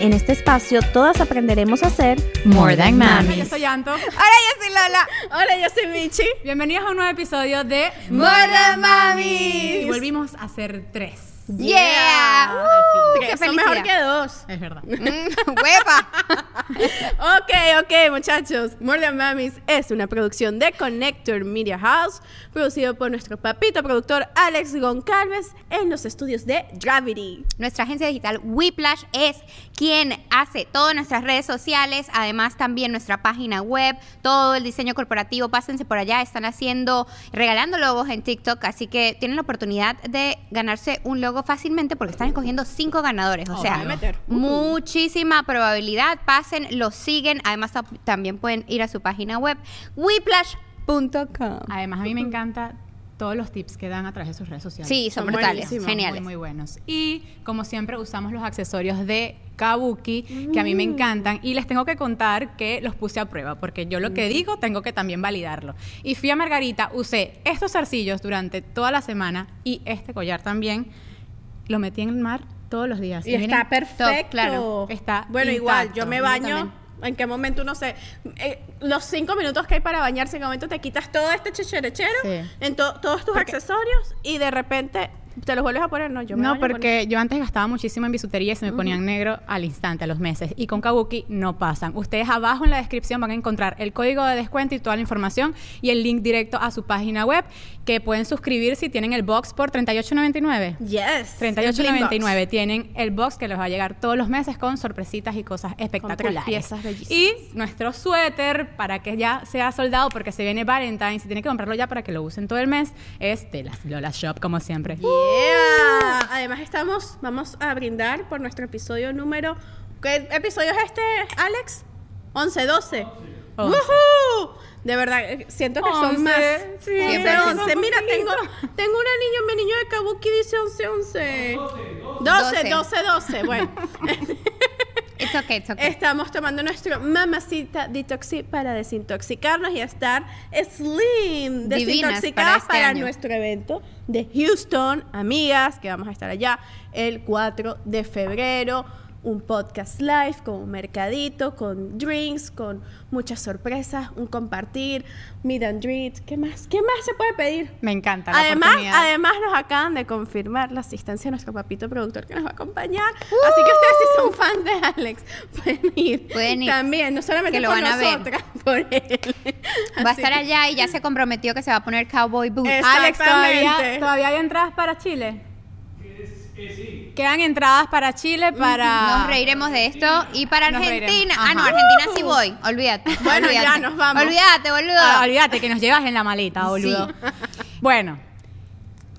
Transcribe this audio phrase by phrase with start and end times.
[0.00, 3.48] En este espacio todas aprenderemos a ser More than Yo mamis.
[3.48, 3.92] soy Anto.
[3.94, 5.08] Hola, yo soy Lola.
[5.26, 6.24] Hola, yo soy Michi.
[6.42, 9.82] Bienvenidos a un nuevo episodio de More than mamis.
[9.82, 11.26] Y volvimos a ser tres.
[11.58, 12.52] Yeah.
[12.54, 13.66] Uh, qué son felicidad.
[13.66, 14.44] mejor que dos.
[14.46, 14.82] Es verdad.
[14.86, 16.08] ¡Huepa!
[17.38, 18.72] ok, ok, muchachos.
[18.80, 24.28] More Than Mamis es una producción de Connector Media House, producido por nuestro papito productor
[24.36, 27.44] Alex Goncalves en los estudios de Gravity.
[27.58, 29.38] Nuestra agencia digital Whiplash es
[29.80, 35.48] quien hace todas nuestras redes sociales, además también nuestra página web, todo el diseño corporativo.
[35.48, 40.36] Pásense por allá, están haciendo, regalando logos en TikTok, así que tienen la oportunidad de
[40.50, 43.48] ganarse un logo fácilmente porque están escogiendo cinco ganadores.
[43.48, 43.88] O sea, Obvio.
[43.88, 44.18] meter.
[44.26, 46.18] muchísima probabilidad.
[46.26, 47.40] Pasen, los siguen.
[47.44, 49.56] Además, ta- también pueden ir a su página web,
[49.96, 51.60] whiplash.com.
[51.70, 52.74] Además, a mí me encanta
[53.20, 54.88] todos los tips que dan a través de sus redes sociales.
[54.88, 56.22] Sí, son Son brutales, geniales.
[56.22, 56.78] Muy, muy buenos.
[56.86, 61.38] Y como siempre usamos los accesorios de Kabuki, que a mí me encantan.
[61.42, 64.56] Y les tengo que contar que los puse a prueba, porque yo lo que digo
[64.56, 65.74] tengo que también validarlo.
[66.02, 70.90] Y fui a Margarita, usé estos zarcillos durante toda la semana y este collar también.
[71.68, 73.26] Lo metí en el mar todos los días.
[73.26, 74.30] Y miren, está perfecto.
[74.30, 74.86] claro.
[74.88, 76.72] Está Bueno, igual, yo me baño.
[77.02, 77.94] ¿En qué momento uno se.?
[78.36, 81.52] eh, los cinco minutos que hay para bañarse, ¿en qué momento te quitas todo este
[81.52, 82.40] checherechero Sí.
[82.60, 85.10] en to- todos tus accesorios y de repente
[85.44, 86.10] te los vuelves a poner?
[86.10, 89.04] No, yo me no, porque yo antes gastaba muchísimo en bisutería y se me ponían
[89.04, 90.52] negro al instante, a los meses.
[90.56, 91.92] Y con Kabuki no pasan.
[91.94, 95.02] Ustedes abajo en la descripción van a encontrar el código de descuento y toda la
[95.02, 97.44] información y el link directo a su página web
[97.84, 100.78] que pueden suscribir si tienen el box por $38.99.
[100.78, 101.40] Yes.
[101.40, 105.44] 38.99 tienen el box que les va a llegar todos los meses con sorpresitas y
[105.44, 106.44] cosas espectaculares.
[106.44, 107.10] piezas bellísimas.
[107.10, 111.48] Y nuestro suéter para que ya sea soldado porque se viene Valentine's y tienen que
[111.48, 114.60] comprarlo ya para que lo usen todo el mes es de las Lola Shop como
[114.60, 114.96] siempre.
[114.96, 115.19] Yeah.
[116.30, 119.56] Además estamos, vamos a brindar por nuestro episodio número...
[120.02, 121.02] ¿Qué episodio es este,
[121.36, 121.84] Alex?
[122.32, 123.06] 11, 12.
[123.56, 123.78] Once.
[123.78, 124.54] ¡Woohoo!
[124.82, 126.36] De verdad, eh, siento que son Once, más.
[126.80, 127.72] sí, 11, siempre 11.
[127.72, 128.30] son Mira, tengo,
[128.76, 131.58] tengo una niña, mi niño de Kabuki dice 11, 11.
[132.20, 133.42] 12, 12, 12.
[133.42, 133.70] Bueno,
[135.32, 135.86] It's okay, it's okay.
[135.86, 142.94] estamos tomando nuestro mamacita detoxi para desintoxicarnos y estar slim, Divinas para desintoxicadas este para,
[142.94, 146.58] nuestro evento de Houston, amigas, que vamos a estar allá
[146.92, 148.84] el 4 de febrero.
[149.22, 155.04] Un podcast live con un mercadito, con drinks, con muchas sorpresas, un compartir,
[155.42, 156.20] meet and greet.
[156.24, 156.66] ¿Qué más?
[156.68, 157.70] ¿Qué más se puede pedir?
[157.82, 159.02] Me encanta la Además, oportunidad.
[159.02, 162.52] además nos acaban de confirmar la asistencia de nuestro papito productor que nos va a
[162.52, 163.12] acompañar.
[163.14, 165.22] Así que ustedes si son fans de Alex,
[165.62, 166.28] pueden ir.
[166.28, 166.70] Pueden ir.
[166.70, 168.12] También, no solamente Que lo por van a ver.
[168.20, 169.20] nosotras, por él.
[170.02, 172.70] Va a estar allá y ya se comprometió que se va a poner cowboy boots.
[172.82, 173.98] Alex, ¿todavía.
[173.98, 175.42] ¿todavía hay entradas para Chile?
[177.14, 179.18] Quedan entradas para Chile, para...
[179.18, 180.06] Nos reiremos de esto.
[180.32, 181.34] Y para Nos Argentina.
[181.38, 181.60] Ah, no.
[181.62, 182.54] Argentina sí voy.
[182.64, 183.10] Olvídate.
[183.22, 183.66] Bueno, olvídate.
[183.66, 184.22] ya nos vamos.
[184.22, 184.98] Olvídate, boludo.
[185.00, 187.08] Ah, olvídate que nos llevas en la maleta, boludo.
[187.80, 188.18] Bueno,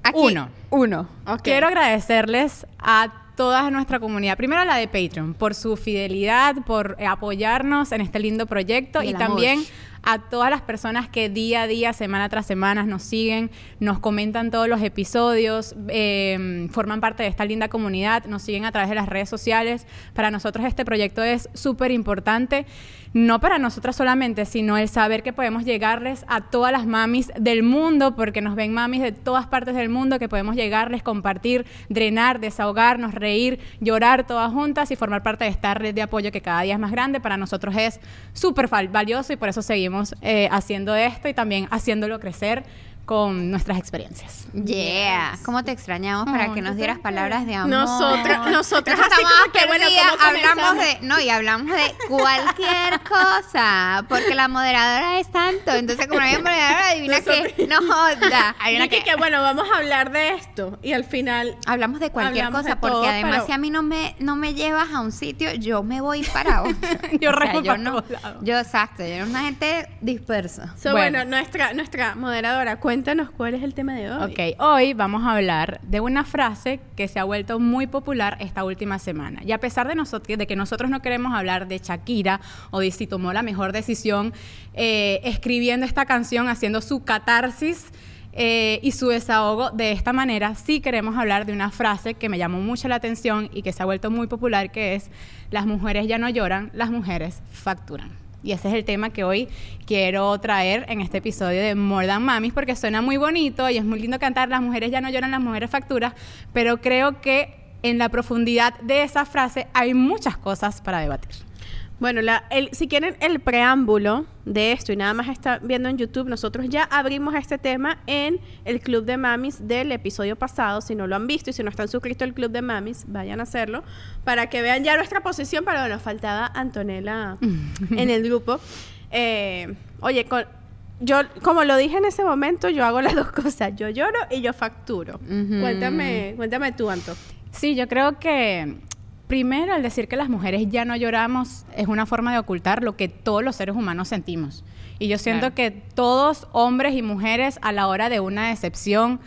[0.04, 0.18] Aquí.
[0.20, 0.50] uno.
[0.70, 1.10] Uno.
[1.44, 4.38] Quiero agradecerles a toda nuestra comunidad.
[4.38, 9.14] Primero a la de Patreon, por su fidelidad, por apoyarnos en este lindo proyecto Y
[9.14, 9.72] también amor.
[10.04, 14.52] A todas las personas que día a día, semana tras semana nos siguen, nos comentan
[14.52, 18.96] todos los episodios, eh, forman parte de esta linda comunidad, nos siguen a través de
[18.96, 19.86] las redes sociales.
[20.14, 22.66] Para nosotros este proyecto es súper importante,
[23.14, 27.62] no para nosotras solamente, sino el saber que podemos llegarles a todas las mamis del
[27.62, 32.40] mundo, porque nos ven mamis de todas partes del mundo, que podemos llegarles, compartir, drenar,
[32.40, 36.62] desahogarnos, reír, llorar todas juntas y formar parte de esta red de apoyo que cada
[36.62, 37.20] día es más grande.
[37.20, 38.00] Para nosotros es
[38.34, 42.64] súper val- valioso y por eso seguimos eh, haciendo esto y también haciéndolo crecer
[43.12, 44.48] con nuestras experiencias.
[44.54, 45.38] Yeah.
[45.44, 47.70] ¿Cómo te extrañamos para Ay, que nos yo dieras palabras de amor?
[47.70, 51.94] Nosotras- nosotras Nosotros así estamos como que, bueno, ¿cómo hablamos de, no, y hablamos de
[52.08, 57.78] cualquier cosa, porque la moderadora es tanto, entonces como no hay moderadora, adivina que no
[57.82, 58.56] joda.
[58.72, 60.80] Y que, que, bueno, vamos a hablar de esto.
[60.82, 63.58] Y al final, Hablamos de cualquier Hablamos cosa, de porque todo, además pero- si a
[63.58, 66.76] mí no me, no me llevas a un sitio, yo me voy para otro.
[67.20, 68.04] Yo remo yo para no,
[68.42, 70.74] yo exacto, yo era una gente dispersa.
[70.82, 71.18] so, Bueno.
[71.20, 74.32] bueno, nuestra, nuestra moderadora, cuéntanos cuál es el tema de hoy.
[74.32, 78.64] Ok, hoy vamos a hablar de una frase que se ha vuelto muy popular esta
[78.64, 79.42] última semana.
[79.44, 83.34] Y a pesar de, que nosotros no queremos hablar de Shakira o de si tomó
[83.34, 84.34] la mejor decisión
[84.76, 87.88] eh, escribiendo esta canción, haciendo su catarsis,
[88.34, 92.38] eh, y su desahogo de esta manera, sí queremos hablar de una frase que me
[92.38, 95.10] llamó mucho la atención y que se ha vuelto muy popular, que es,
[95.50, 98.21] las mujeres ya no lloran, las mujeres facturan.
[98.44, 99.48] Y ese es el tema que hoy
[99.86, 103.86] quiero traer en este episodio de More Than Mamis, porque suena muy bonito y es
[103.86, 106.14] muy lindo cantar, las mujeres ya no lloran, las mujeres facturan,
[106.54, 111.51] pero creo que en la profundidad de esa frase hay muchas cosas para debatir.
[112.02, 115.98] Bueno, la- el- si quieren el preámbulo de esto y nada más está viendo en
[116.00, 120.82] YouTube, nosotros ya abrimos este tema en el Club de Mamis del episodio pasado.
[120.82, 123.40] Si no lo han visto y si no están suscritos al Club de Mamis, vayan
[123.40, 123.84] a hacerlo
[124.24, 125.64] para que vean ya nuestra posición.
[125.64, 127.38] Pero nos faltaba Antonella
[127.96, 128.60] en el grupo.
[129.12, 130.46] Eh, oye, con-
[131.02, 133.74] yo, como lo dije en ese momento, yo hago las dos cosas.
[133.76, 135.20] Yo lloro y yo facturo.
[135.62, 137.14] Cuéntame, cuéntame tú, Anto.
[137.52, 138.76] Sí, yo creo que
[139.32, 142.98] primero al decir que las mujeres ya no lloramos es una forma de ocultar lo
[142.98, 144.66] que todos los seres humanos sentimos.
[145.00, 145.56] Y yo siento Claro.
[145.56, 149.22] que todos, hombres y mujeres, a la hora de una decepción,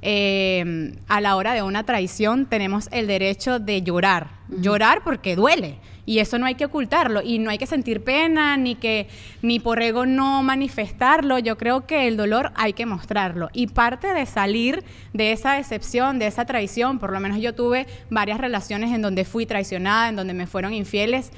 [0.00, 4.28] eh, a la hora de una traición, tenemos el derecho de llorar.
[4.48, 5.76] Llorar porque duele.
[6.10, 7.22] Y eso no hay que ocultarlo.
[7.22, 9.06] Y no hay que sentir pena, ni que,
[9.42, 11.38] ni por ego no manifestarlo.
[11.38, 13.48] Yo creo que el dolor hay que mostrarlo.
[13.52, 17.86] Y parte de salir de esa decepción, de esa traición, por lo menos yo tuve
[18.10, 21.30] varias relaciones en donde fui traicionada, en donde me fueron infieles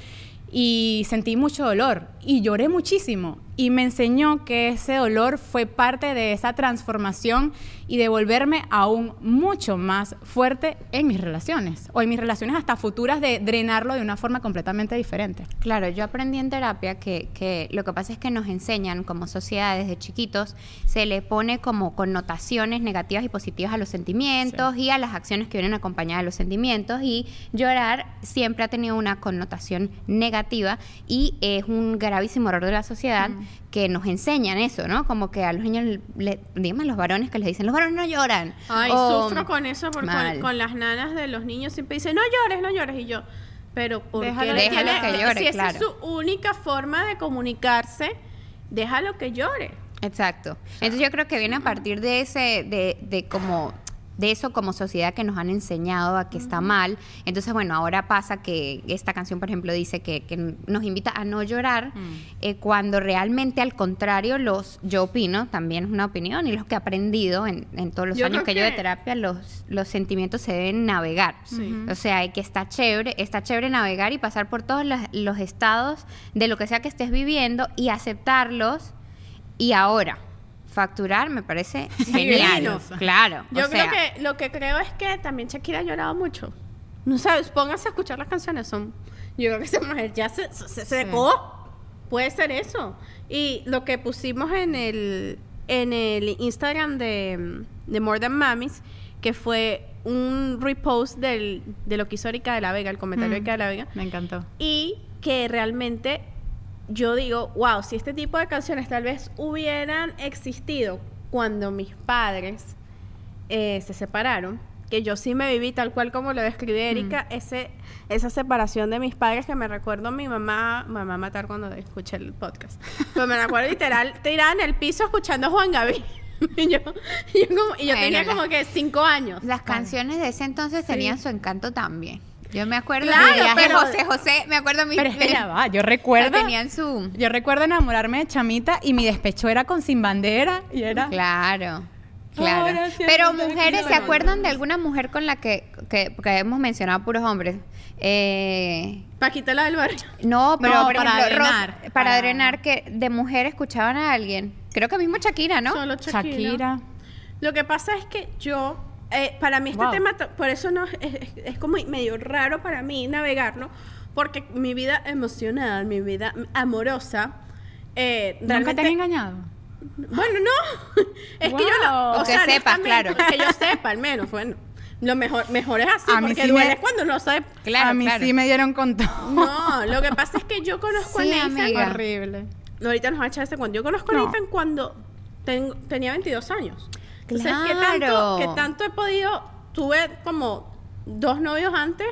[0.51, 6.13] y sentí mucho dolor y lloré muchísimo y me enseñó que ese dolor fue parte
[6.13, 7.53] de esa transformación
[7.87, 12.75] y de volverme aún mucho más fuerte en mis relaciones o en mis relaciones hasta
[12.75, 15.45] futuras de drenarlo de una forma completamente diferente.
[15.59, 19.27] Claro, yo aprendí en terapia que, que lo que pasa es que nos enseñan como
[19.27, 20.55] sociedad desde chiquitos,
[20.85, 25.47] se le pone como connotaciones negativas y positivas a los sentimientos y a las acciones
[25.47, 31.35] que vienen acompañadas de los sentimientos y llorar siempre ha tenido una connotación negativa y
[31.41, 33.29] es un gravísimo error de la sociedad
[33.71, 35.05] que nos enseñan eso, ¿no?
[35.05, 37.95] Como que a los niños, le, dígame a los varones que les dicen, los varones
[37.95, 38.53] no lloran.
[38.69, 42.21] Ay, O- sufro con eso porque con, las nanas de los niños siempre dicen, no
[42.43, 42.99] llores, no llores.
[42.99, 43.23] Y yo,
[43.73, 47.17] pero ¿por Déjalo- qué déjalo tiene- que llore, Si esa es su única forma de
[47.17, 48.15] comunicarse,
[48.69, 49.71] déjalo que llore.
[50.01, 50.57] Exacto.
[50.81, 53.73] Entonces yo creo que viene a partir de ese, de, de como
[54.17, 56.97] de eso como sociedad que nos han enseñado a que está mal.
[57.25, 61.25] Entonces, bueno, ahora pasa que esta canción, por ejemplo, dice que, que nos invita a
[61.25, 61.91] no llorar,
[62.41, 66.75] eh, cuando realmente al contrario, los, yo opino, también es una opinión, y los que
[66.75, 69.65] he aprendido en, en todos los Yo años creo que, yo de que- terapia, los,
[69.67, 71.35] los sentimientos se deben navegar.
[71.89, 75.39] O sea, hay que está chévere, está chévere navegar y pasar por todos los, los
[75.39, 78.91] estados de lo que sea que estés viviendo y aceptarlos
[79.57, 80.17] y ahora,
[80.73, 82.79] facturar me parece genial.
[82.97, 83.45] Claro.
[83.51, 86.51] Yo o creo sea, que lo que creo es que también Shakira ha llorado mucho.
[87.05, 88.93] No sabes, pónganse a escuchar las canciones, son
[89.37, 91.51] yo creo que esa mujer ya se, se, se secó.
[92.09, 92.95] Puede ser eso.
[93.29, 98.81] Y lo que pusimos en el en el Instagram de, de More Than Mamis,
[99.21, 103.33] que fue un repost del, de lo que hizo Erika de la Vega, el comentario
[103.33, 103.43] de Mm.
[103.43, 104.45] Erika de la Vega, Me encantó.
[104.59, 106.21] y que realmente
[106.87, 110.99] yo digo, wow, si este tipo de canciones tal vez hubieran existido
[111.31, 112.75] cuando mis padres
[113.49, 114.59] eh, se separaron,
[114.89, 117.71] que yo sí me viví tal cual como lo describe Erika, ese,
[118.09, 122.17] esa separación de mis padres que me recuerdo a mi mamá, a matar cuando escuché
[122.17, 122.79] el podcast,
[123.13, 126.03] pero me recuerdo literal tirada en el piso escuchando a Juan Gaby.
[126.57, 126.79] y yo,
[127.33, 129.43] y yo como- y yo Bueno, tenía como que cinco años.
[129.43, 132.21] las canciones de ese entonces tenían su encanto también.
[132.53, 135.27] Yo me acuerdo Claro, de viaje pero- José José, me acuerdo mi Pero es que
[135.29, 136.31] ya va, yo recuerdo...
[136.37, 140.83] tenían su Yo recuerdo enamorarme de chamita y mi despecho era con sin bandera y
[140.83, 141.07] era...
[141.07, 141.83] Claro.
[142.35, 142.79] Claro.
[143.05, 147.23] Pero mujeres, ¿se acuerdan de alguna mujer con la que, que, porque hemos mencionado puros
[147.23, 147.57] hombres?
[147.97, 149.97] Eh, Paquita la del barrio.
[150.23, 153.97] no, pero No, por para ejemplo, Ros- drenar, para, para- drenar que de mujer escuchaban
[153.97, 154.53] a alguien.
[154.73, 155.71] Creo que mismo Shakira, ¿no?
[155.73, 156.21] Solo Shakira.
[156.21, 156.79] Shakira.
[157.39, 158.77] Lo que pasa es que yo,
[159.13, 159.91] eh, para mí este Wow.
[159.91, 163.69] tema, por eso no es, como medio raro para mí navegarlo,
[164.13, 167.31] porque mi vida emocional, mi vida amorosa,
[167.95, 169.33] eh, ¿Nunca te han engañado?
[169.97, 171.03] Bueno, no,
[171.39, 173.15] es que yo no, O que sepas, claro.
[173.15, 174.55] que yo sepa al menos, bueno,
[175.01, 177.43] lo mejor, mejor es así, A mí porque sí duele me- cuando no sabe.
[177.63, 178.23] Claro, a mí claro.
[178.23, 179.31] sí me dieron con todo.
[179.31, 181.87] No, lo que pasa es que yo conozco Sí, a Nathan, amiga.
[181.87, 182.45] Horrible.
[182.79, 183.75] no, ahorita nos va a echar este cuento.
[183.75, 184.25] Yo conozco a No.
[184.27, 184.95] Nathan cuando
[185.43, 186.89] ten- tenía 22 años.
[187.23, 187.99] Entonces, ¿qué, Claro.
[187.99, 189.43] tanto, ¿qué tanto he podido?
[189.73, 190.71] Tuve como
[191.05, 192.07] dos novios antes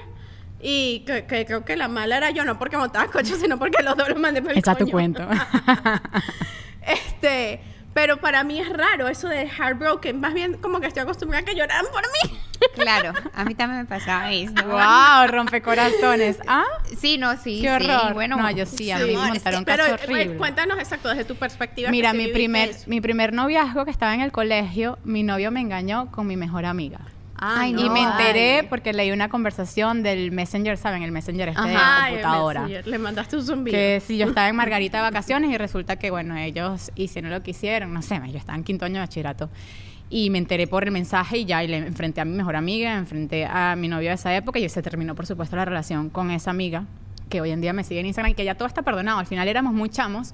[0.60, 3.82] y que, que creo que la mala era yo, no porque montaba coche, sino porque
[3.84, 4.92] los dos los mandé por el Echa tu coño.
[4.92, 5.28] cuento.
[6.86, 7.62] Este,
[7.94, 10.20] pero para mí es raro eso de heartbroken.
[10.20, 12.40] Más bien como que estoy acostumbrada a que lloraran por mí.
[12.76, 14.64] Claro, a mí también me pasaba esto.
[14.66, 15.28] ¡Wow!
[15.28, 16.40] Rompecorazones.
[16.48, 16.64] ¿Ah?
[16.98, 17.68] Sí, no, sí, ¡Qué sí.
[17.90, 18.14] horror!
[18.14, 19.16] Bueno, no, yo sí, a mí me Sí.
[19.16, 20.38] montaron Pero cacho eh, horrible.
[20.38, 21.90] cuéntanos exacto desde tu perspectiva.
[21.90, 22.84] Mira, sí mi primer, eso.
[22.88, 26.66] mi primer noviazgo que estaba en el colegio, mi novio me engañó con mi mejor
[26.66, 27.00] amiga.
[27.44, 28.68] Ay, y no, me enteré ay.
[28.70, 31.02] porque leí una conversación del Messenger, ¿saben?
[31.02, 32.04] El Messenger este de Ajá.
[32.04, 32.62] Ay, el computadora.
[32.62, 33.76] Messenger, Le mandaste un zumbido.
[33.76, 37.42] Que si yo estaba en Margarita de vacaciones y resulta que, bueno, ellos hicieron lo
[37.42, 39.50] que hicieron, no sé, yo estaba en quinto año de bachillerato.
[40.14, 42.98] Y me enteré por el mensaje y ya, y le enfrenté a mi mejor amiga,
[42.98, 46.32] enfrenté a mi novio de esa época y se terminó, por supuesto, la relación con
[46.32, 46.86] esa amiga,
[47.30, 49.20] que hoy en día me sigue en Instagram y que ya todo está perdonado.
[49.20, 50.34] Al final éramos muy chamos,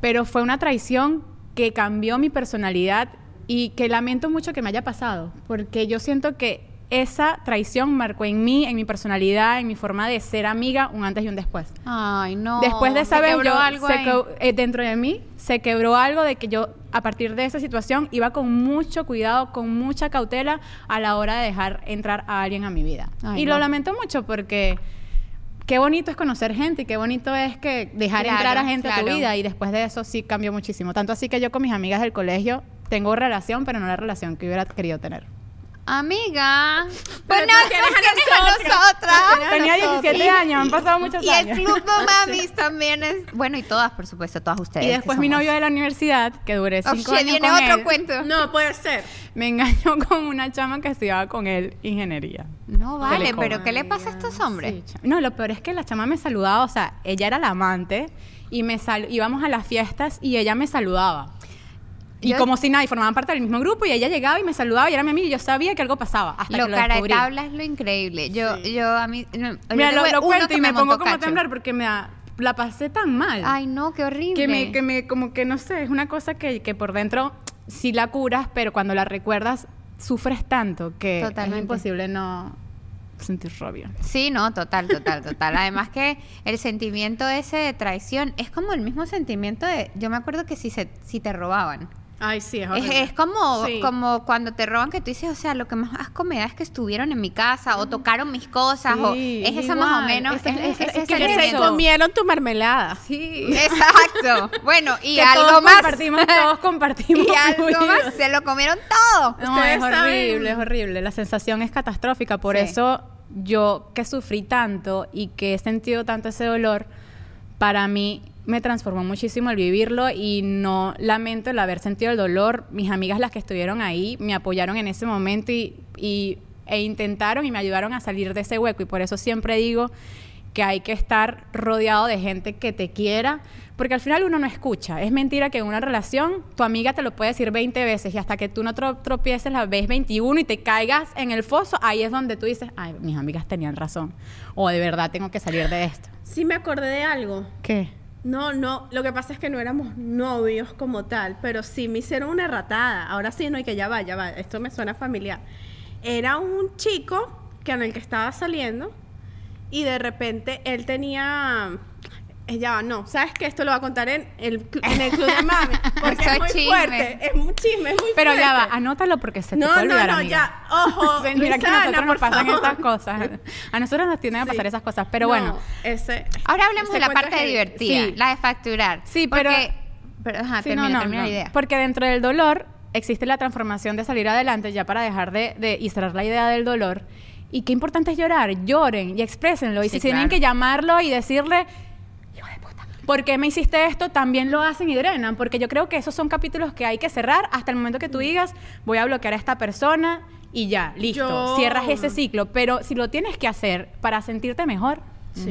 [0.00, 1.22] pero fue una traición
[1.54, 3.10] que cambió mi personalidad
[3.46, 8.24] y que lamento mucho que me haya pasado, porque yo siento que esa traición marcó
[8.24, 11.36] en mí, en mi personalidad, en mi forma de ser amiga, un antes y un
[11.36, 11.72] después.
[11.84, 12.60] Ay, no.
[12.60, 14.04] Después de esa vez, quebró yo, algo se
[14.40, 18.08] eh, dentro de mí se quebró algo de que yo, a partir de esa situación,
[18.10, 22.64] iba con mucho cuidado, con mucha cautela a la hora de dejar entrar a alguien
[22.64, 23.08] a mi vida.
[23.22, 23.52] Ay, y no.
[23.52, 24.78] lo lamento mucho porque
[25.66, 28.88] qué bonito es conocer gente y qué bonito es que dejar Claro, entrar a gente
[28.88, 29.36] a tu vida.
[29.36, 30.92] Y después de eso sí cambió muchísimo.
[30.92, 34.36] Tanto así que yo con mis amigas del colegio tengo relación, pero no la relación
[34.36, 35.24] que hubiera querido tener.
[35.98, 36.86] Amiga.
[37.26, 39.50] Pues no, a nosotras.
[39.50, 41.58] Tenía 17 años, han pasado muchos Y el años.
[41.58, 43.16] club de mamis también es.
[43.32, 44.86] Bueno, y todas, por supuesto, todas ustedes.
[44.86, 47.32] Y que después mi somos- novio de la universidad, que duré Oh, cinco shit, años
[47.40, 48.22] viene con otro él, cuento.
[48.22, 49.04] No puede ser.
[49.34, 52.46] me engañó con una chama que estudiaba con él ingeniería.
[52.66, 53.40] No vale, Telecom.
[53.40, 54.82] pero ¿qué le pasa a estos hombres?
[54.86, 57.48] Sí, no, lo peor es que la chama me saludaba, o sea, ella era la
[57.48, 58.06] amante
[58.48, 61.32] y me sal íbamos a las fiestas y ella me saludaba.
[62.22, 64.44] Y Yo- como si nada, y formaban parte del mismo grupo y ella llegaba y
[64.44, 66.70] me saludaba y era mi amiga y yo sabía que algo pasaba hasta lo que
[66.70, 67.14] lo cara de descubrí.
[67.14, 68.30] tabla es lo increíble.
[68.30, 69.26] Yo, yo a mí.
[69.38, 71.20] no, yo Mira, lo, lo cuento y me, pongo como a cacho.
[71.26, 73.42] temblar porque me da- la pasé tan mal.
[73.44, 74.34] Ay, no, qué horrible.
[74.34, 77.32] que me, que me, como que no sé, es una cosa que, que por dentro
[77.68, 79.66] sí la curas, pero cuando la recuerdas
[79.98, 81.56] sufres tanto que Totalmente.
[81.58, 82.54] es imposible no
[83.18, 83.90] sentir rabia.
[84.00, 85.56] Sí, no, total, total, total.
[85.56, 90.16] Además que el sentimiento ese de traición es como el mismo sentimiento de, yo me
[90.16, 91.88] acuerdo que si se, si te robaban.
[92.22, 93.02] Ay, sí, es Es, horrible.
[93.02, 93.80] es como, Sí.
[93.80, 96.44] como cuando te roban que tú dices, o sea, lo que más asco me da
[96.44, 99.74] es que estuvieron en mi casa o tocaron mis cosas o Sí, es es eso
[99.74, 100.34] más o menos.
[100.36, 102.94] Es- que que se comieron tu mermelada.
[102.96, 103.46] Sí.
[103.54, 104.50] Exacto.
[104.64, 105.74] Bueno, y que algo todos más.
[105.76, 107.26] compartimos, todos compartimos.
[107.26, 109.36] y algo más, se lo comieron todo.
[109.42, 111.00] No, Ustedes es saben- horrible, es horrible.
[111.02, 112.36] La sensación es catastrófica.
[112.38, 112.64] Por Sí.
[112.64, 113.00] eso
[113.42, 116.84] yo que sufrí tanto y que he sentido tanto ese dolor,
[117.58, 122.64] para mí me transformó muchísimo el vivirlo y no lamento el haber sentido el dolor.
[122.70, 127.44] Mis amigas las que estuvieron ahí me apoyaron en ese momento y, y- e intentaron
[127.46, 128.82] y me ayudaron a salir de ese hueco.
[128.82, 129.90] Y por eso siempre digo
[130.54, 133.40] que hay que estar rodeado de gente que te quiera,
[133.76, 135.00] porque al final uno no escucha.
[135.00, 138.18] Es mentira que en una relación tu amiga te lo puede decir 20 veces y
[138.18, 141.76] hasta que tú no tro- tropieces la vez 21 y te caigas en el foso,
[141.82, 144.12] ahí es donde tú dices, ay, mis amigas tenían razón.
[144.56, 146.08] O de verdad tengo que salir de esto.
[146.24, 147.46] Sí me acordé de algo.
[147.62, 147.88] ¿Qué?
[148.22, 152.00] No, no, lo que pasa es que no éramos novios como tal, pero sí me
[152.00, 153.08] hicieron una ratada.
[153.08, 155.40] Ahora sí, no, y que ya va, ya va, esto me suena familiar.
[156.02, 157.30] Era un chico
[157.64, 158.92] que en el que estaba saliendo
[159.70, 161.78] y de repente él tenía...
[162.50, 163.46] eh, Ya va, no, ¿sabes qué?
[163.46, 166.48] Esto lo va a contar en el, en el club de mami, porque es muy
[166.48, 166.64] chisme.
[166.66, 168.76] fuerte, es un chisme, es muy Pero ya va, fuerte.
[168.76, 170.28] anótalo porque se te No, puede no, olvidar, no, amiga.
[170.68, 172.62] ya, ojo, Sí, Mira que a Luisana, nosotros nos pasan favor.
[172.64, 173.30] estas cosas.
[173.72, 174.68] A nosotros nos tienden a pasar Sí.
[174.68, 175.06] esas cosas.
[175.10, 178.14] Pero No, bueno, ese, Ahora hablemos ese de la parte divertida, Sí.
[178.16, 179.00] la de facturar.
[179.04, 179.74] Sí, pero- Porque-
[180.22, 181.28] pero ajá, Sí, termina, no, no, termina no.
[181.28, 181.50] la idea.
[181.52, 185.78] Porque dentro del dolor existe la transformación de salir adelante ya para dejar de, de
[185.80, 187.02] y cerrar la idea del dolor.
[187.52, 189.82] Y qué importante es llorar, lloren y exprésenlo.
[189.82, 191.66] Y Sí, si tienen que llamarlo y decirle,
[193.06, 194.08] ¿por qué me hiciste esto?
[194.10, 195.36] También lo hacen y drenan.
[195.36, 198.08] Porque yo creo que esos son capítulos que hay que cerrar hasta el momento que
[198.08, 198.54] tú digas,
[198.84, 201.28] voy a bloquear a esta persona y ya, listo.
[201.28, 202.46] Yo- Cierras ese ciclo.
[202.46, 205.00] Pero si lo tienes que hacer para sentirte mejor,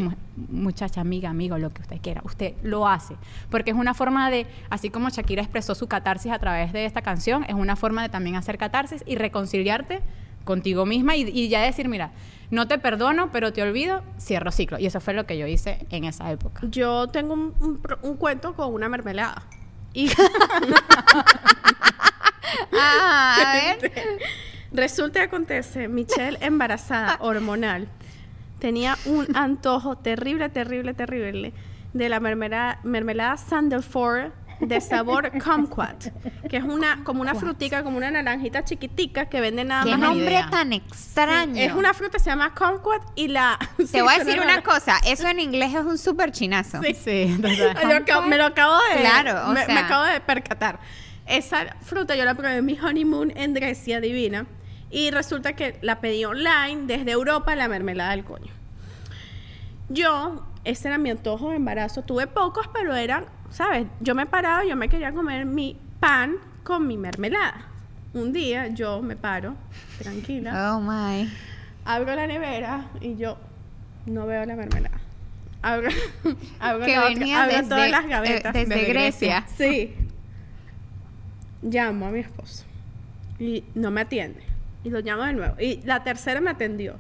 [0.02, 0.12] mu-
[0.52, 3.16] muchacha, amiga, amigo, lo que usted quiera, usted lo hace.
[3.50, 7.02] Porque es una forma de, así como Shakira expresó su catarsis a través de esta
[7.02, 10.02] canción, es una forma de también hacer catarsis y reconciliarte
[10.44, 12.12] contigo misma y, y ya decir, mira,
[12.52, 14.80] no te perdono, pero te olvido, cierro ciclo.
[14.80, 16.62] Y eso fue lo que yo hice en esa época.
[16.64, 19.44] Yo tengo un, un pro- un cuento con una mermelada.
[19.94, 20.10] Y
[22.74, 23.92] Ah, a ver.
[24.72, 27.88] resulta y acontece, Michelle embarazada, hormonal,
[28.60, 31.54] tenía un antojo terrible, terrible, terrible
[31.94, 36.06] de la mermelada, mermelada Sandalford de sabor kumquat,
[36.50, 40.00] que es una como una frutica, como una naranjita chiquitica que vende nada Qué más.
[40.00, 40.50] ni nombre idea.
[40.50, 41.62] tan extraño.
[41.62, 43.58] Es una fruta, se llama kumquat y la...
[43.78, 46.82] Te Sí, voy a decir una cosa, eso en inglés es un súper chinazo.
[46.84, 46.94] Sí.
[46.94, 47.58] Sí, total.
[47.90, 49.00] Yo acabo- me lo acabo de.
[49.02, 49.74] Claro, o me, sea.
[49.76, 50.80] me acabo de percatar.
[51.26, 54.48] Esa fruta yo la probé en mi honeymoon en Grecia, divina.
[54.90, 58.52] Y resulta que la pedí online desde Europa, la mermelada del coño.
[59.90, 62.02] Yo, ese era mi antojo de embarazo.
[62.04, 63.88] Tuve pocos, pero eran, ¿sabes?
[64.00, 67.66] Yo me paraba, yo me quería comer mi pan con mi mermelada.
[68.14, 69.56] Un día yo me paro,
[70.00, 71.30] tranquila, Oh my.
[71.86, 73.38] abro la nevera y yo
[74.06, 74.98] no veo la mermelada.
[75.62, 75.90] Abro,
[76.60, 78.54] abro Que la otra, abro desde, todas las eh, gavetas.
[78.54, 79.46] desde desde Grecia.
[79.58, 79.96] Sí.
[81.62, 82.64] Llamo a mi esposo
[83.40, 84.42] y no me atiende.
[84.84, 85.56] Y lo llamo de nuevo.
[85.60, 86.96] Y la tercera me atendió.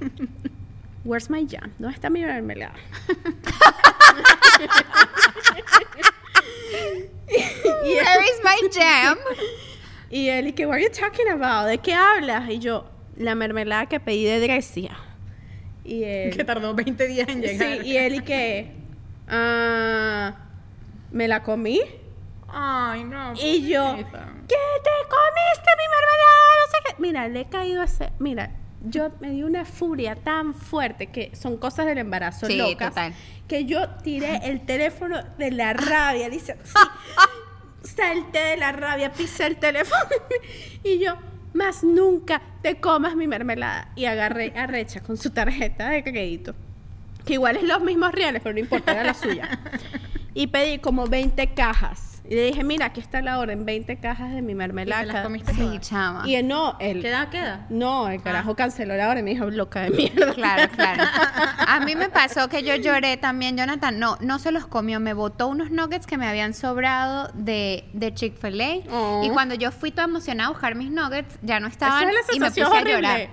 [1.04, 1.70] Where's my jam?
[1.78, 2.74] ¿Dónde está mi mermelada?
[7.28, 9.18] y, Where is my jam?
[10.10, 11.66] y él, y que, what are you talking about?
[11.68, 12.48] ¿De qué hablas?
[12.50, 12.84] Y yo,
[13.16, 14.96] la mermelada que pedí de Grecia.
[15.84, 17.78] Y él, Que tardó 20 días en llegar.
[17.80, 18.72] sí, y él, y que,
[19.28, 20.34] ah,
[21.10, 21.80] me la comí.
[22.48, 23.32] Ay, no.
[23.34, 26.52] Y yo, ¿qué te comiste mi mermelada?
[26.60, 26.94] No sé qué.
[26.98, 28.10] Mira, le he caído ese.
[28.18, 28.50] Mira,
[28.84, 32.90] yo me di una furia tan fuerte que son cosas del embarazo Sí, locas.
[32.90, 33.14] total.
[33.46, 36.28] Que yo tiré el teléfono de la rabia.
[36.30, 36.74] Dice, sí,
[37.82, 40.00] salté de la rabia, pisé el teléfono.
[40.84, 41.16] y yo,
[41.54, 43.88] más nunca te comas mi mermelada.
[43.96, 46.54] Y agarré a Recha con su tarjeta de crédito.
[47.24, 49.58] Que igual es los mismos reales, pero no importa, era la suya.
[50.34, 52.17] Y pedí como 20 cajas.
[52.30, 55.00] Y le dije, mira, aquí está la orden, 20 cajas de mi ¿Y mermelada.
[55.00, 55.80] te las cada- comiste Sí, todas?
[55.88, 56.28] chama.
[56.28, 57.00] Y él no, él.
[57.00, 57.66] ¿Qué edad queda?
[57.70, 60.34] No, el carajo canceló la hora y me dijo, loca de mierda.
[60.34, 61.04] Claro, claro.
[61.66, 63.98] A mí me pasó que yo lloré también, Jonathan.
[63.98, 65.00] No, no se los comió.
[65.00, 68.90] Me botó unos nuggets que me habían sobrado de, de Chick-fil-A.
[68.92, 69.22] Oh.
[69.24, 72.08] Y cuando yo fui toda emocionada a buscar mis nuggets, ya no estaban.
[72.08, 73.28] Es la y me puse sensación a llorar.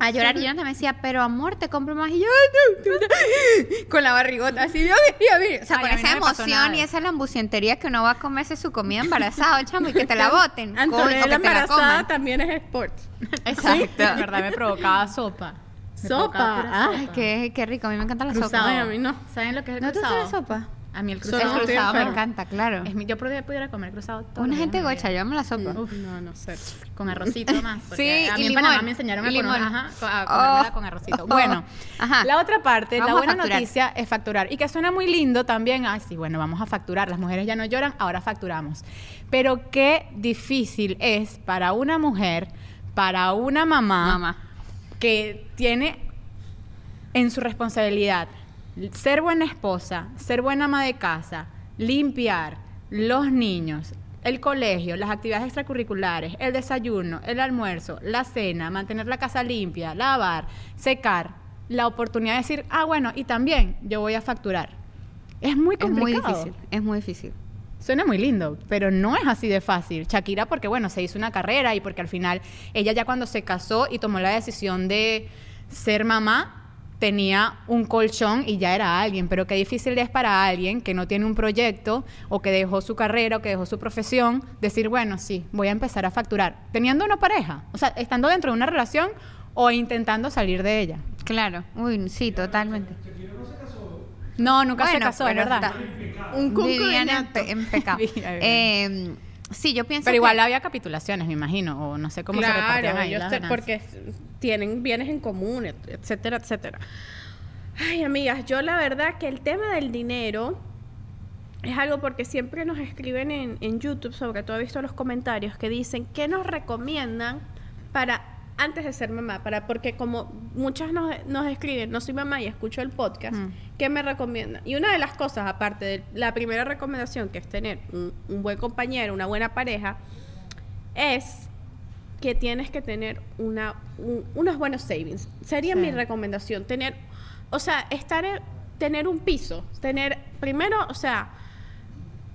[0.00, 0.36] A llorar.
[0.36, 2.10] Y Jonathan me decía, pero amor, te compro más.
[2.10, 3.88] Y yo, "Ay, no, no, no".
[3.90, 4.80] con la barrigota así.
[4.86, 5.26] yo, yo,
[5.56, 5.62] yo.
[5.62, 8.70] O sea, Ay, con esa emoción y esa lambucientería que uno va a comerse su
[8.70, 10.70] comida embarazado, chamo, y que te la boten.
[10.76, 12.06] coño, o Antonella que te la embarazada coman.
[12.06, 13.08] también es sports.
[13.44, 14.02] Exacto.
[14.04, 15.54] De verdad me provocaba sopa.
[16.00, 16.90] Me Sopa, provocaba ah.
[16.96, 17.88] Ay, qué, qué rico.
[17.88, 18.50] A mí me encanta la Cruzado.
[18.56, 18.70] sopa.
[18.70, 19.16] Ay, a mí no.
[19.34, 20.68] ¿Saben lo que es el ¿No te gusta la sopa?
[20.94, 21.42] A mí el cruzado.
[21.42, 22.82] el estoy cruzado me encanta, claro.
[22.84, 24.44] Es mi, yo podría, pudiera comer cruzado todo.
[24.44, 25.70] Una gente gocha, yo amo la sopa.
[25.78, 26.56] Uf, no, no sé.
[26.96, 27.80] Con arrocito más.
[27.88, 29.62] porque Sí, a mí y en Panamá me enseñaron a, comer, limón.
[29.62, 31.24] ajá, co- a comérmela Oh, con arrocito.
[31.24, 31.62] oh, Bueno,
[31.98, 32.24] ajá.
[32.24, 34.50] la otra parte, Vamos la buena noticia es facturar.
[34.52, 35.86] Y que suena muy lindo también.
[35.86, 37.08] Ay, sí, bueno, vamos a facturar.
[37.10, 38.82] Las mujeres ya no lloran, ahora facturamos.
[39.30, 42.48] Pero qué difícil es para una mujer,
[42.94, 44.36] para una mamá, Mamá.
[44.98, 45.98] que tiene
[47.14, 48.26] en su responsabilidad
[48.92, 52.56] ser buena esposa, ser buena ama de casa, limpiar,
[52.90, 53.92] los niños,
[54.24, 59.94] el colegio, las actividades extracurriculares, el desayuno, el almuerzo, la cena, mantener la casa limpia,
[59.94, 61.36] lavar, secar,
[61.68, 64.70] la oportunidad de decir, ah, bueno, y también yo voy a facturar.
[65.40, 66.44] Es muy Es muy complicado.
[66.44, 67.32] difícil, es muy difícil.
[67.78, 70.06] Suena muy lindo, pero no es así de fácil.
[70.08, 72.40] Shakira porque, bueno, se hizo una carrera y porque al final
[72.74, 75.28] ella ya cuando se casó y tomó la decisión de
[75.68, 76.67] ser mamá,
[76.98, 79.28] tenía un colchón y ya era alguien.
[79.28, 82.96] Pero qué difícil es para alguien que no tiene un proyecto o que dejó su
[82.96, 86.56] carrera o que dejó su profesión, decir, bueno, sí, voy a empezar a facturar.
[86.72, 89.10] Teniendo una pareja, o sea, estando dentro de una relación
[89.54, 90.98] o intentando salir de ella.
[91.24, 92.94] Claro, uy, sí, totalmente.
[94.36, 95.72] No, nunca se casó, pero ¿verdad?
[96.34, 97.32] Un en, concubinato.
[97.32, 97.98] pe- en pecado.
[98.16, 99.14] Eh,
[99.50, 102.46] sí, yo pienso Pero igual que- había capitulaciones, me imagino, o no sé cómo se
[102.48, 103.82] repartían Claro, ahí yo las sé, ganancias.
[103.82, 104.08] porque
[104.40, 106.78] tienen bienes en común, et- etcétera, etcétera.
[107.80, 110.58] Ay, amigas, yo la verdad que el tema del dinero
[111.62, 115.56] es algo porque siempre nos escriben en, en YouTube, sobre todo he visto los comentarios
[115.58, 117.40] que dicen que nos recomiendan
[117.92, 118.22] para
[118.58, 122.46] antes de ser mamá, para porque como muchas nos, nos escriben, no soy mamá y
[122.46, 123.52] escucho el podcast, Mm.
[123.78, 124.62] ¿qué me recomiendan?
[124.66, 128.42] Y una de las cosas, aparte de la primera recomendación, que es tener un, un
[128.42, 129.96] buen compañero, una buena pareja,
[130.94, 131.48] es
[132.20, 135.28] que tienes que tener una, un- unos buenos savings.
[135.40, 135.80] Sería Sí.
[135.80, 136.64] mi recomendación.
[136.64, 136.96] Tener,
[137.50, 138.40] o sea, estar en-
[138.78, 139.64] tener un piso.
[139.80, 141.30] Tener, primero, o sea,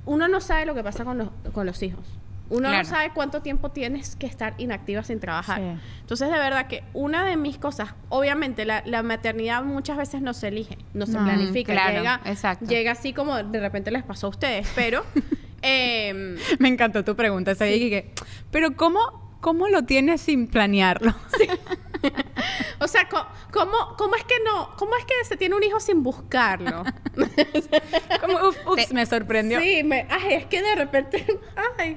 [0.05, 2.05] uno no sabe lo que pasa con los, con los hijos.
[2.49, 2.77] Uno Claro.
[2.83, 5.59] no sabe cuánto tiempo tienes que estar inactiva sin trabajar.
[5.59, 5.81] Sí.
[6.01, 10.33] Entonces, de verdad que una de mis cosas, obviamente la, la maternidad muchas veces no
[10.33, 11.71] se elige, no se planifica.
[11.73, 12.65] claro, llega, exacto.
[12.65, 15.03] llega así como de repente les pasó a ustedes, pero...
[15.61, 17.53] em, Me encantó tu pregunta.
[17.55, 18.13] día y que,
[18.51, 21.13] pero ¿cómo, ¿cómo lo tienes sin planearlo?
[22.79, 24.75] O sea, ¿cómo, ¿cómo es que no?
[24.77, 26.83] ¿Cómo es que se tiene un hijo sin buscarlo?
[28.21, 29.61] Como, uf, ups, me sorprendió.
[29.61, 31.25] sí, me, ay, es que de repente,
[31.79, 31.95] ay,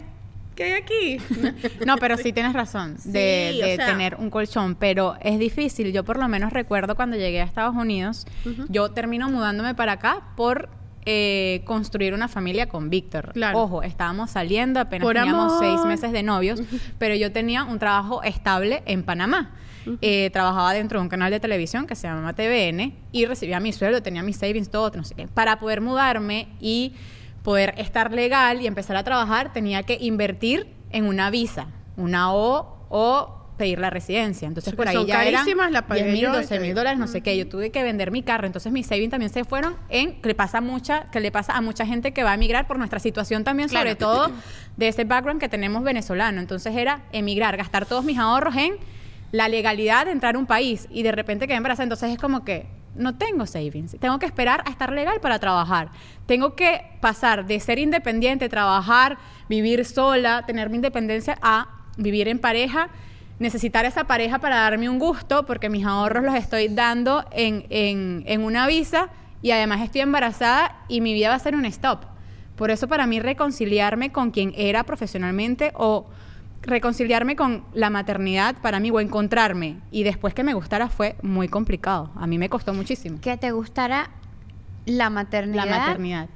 [0.57, 1.19] ¿qué hay aquí?
[1.87, 5.38] No, pero sí tienes razón de, Sí, o de sea- tener un colchón, pero es
[5.38, 5.92] difícil.
[5.92, 8.27] Yo por lo menos recuerdo cuando llegué a Estados Unidos,
[8.69, 10.69] yo termino mudándome para acá por
[11.09, 13.31] eh, construir una familia con Víctor.
[13.33, 13.61] Claro.
[13.61, 15.59] Ojo, estábamos saliendo, apenas Por teníamos amor.
[15.61, 16.61] seis meses de novios,
[16.99, 19.53] pero yo tenía un trabajo estable en Panamá.
[20.03, 23.73] Eh, trabajaba dentro de un canal de televisión que se llama TVN y recibía mi
[23.73, 25.29] sueldo, tenía mis savings, todo, no sé qué.
[25.29, 26.95] Para poder mudarme y
[27.46, 32.76] poder estar legal y empezar a trabajar, tenía que invertir en una visa, una O
[32.88, 34.48] o pedir la residencia.
[34.48, 37.06] Entonces por ahí ya eran carísimas, la pagué 10 mil, yo, 12 mil dólares, no
[37.06, 37.38] sé qué.
[37.38, 38.48] Yo tuve que vender mi carro.
[38.48, 41.61] Entonces mis savings también se fueron en que le pasa mucha, que le pasa a
[41.61, 43.90] mucha gente que va a emigrar por nuestra situación también, Claro.
[43.90, 44.32] sobre todo
[44.76, 46.40] de ese background que tenemos venezolano.
[46.40, 48.72] Entonces era emigrar, gastar todos mis ahorros en
[49.30, 51.85] la legalidad de entrar a un país y de repente quedé embarazada.
[51.85, 53.96] Entonces es como que no tengo savings.
[54.00, 55.90] Tengo que esperar a estar legal para trabajar.
[56.26, 62.38] Tengo que pasar de ser independiente, trabajar, vivir sola, tener mi independencia a vivir en
[62.38, 62.88] pareja.
[63.38, 68.24] Necesitar esa pareja para darme un gusto porque mis ahorros los estoy dando en, en,
[68.26, 69.11] en una visa
[69.42, 72.00] y además estoy embarazada y mi vida va a ser un stop.
[72.56, 76.06] Por eso para mí reconciliarme con quien era profesionalmente o
[76.66, 81.48] reconciliarme con la maternidad para mí o encontrarme y después que me gustara fue muy
[81.48, 82.11] complicado.
[82.16, 83.18] A mí me costó muchísimo.
[83.20, 84.11] Que te gustara
[84.85, 85.66] la maternidad.
[85.66, 86.29] La maternidad.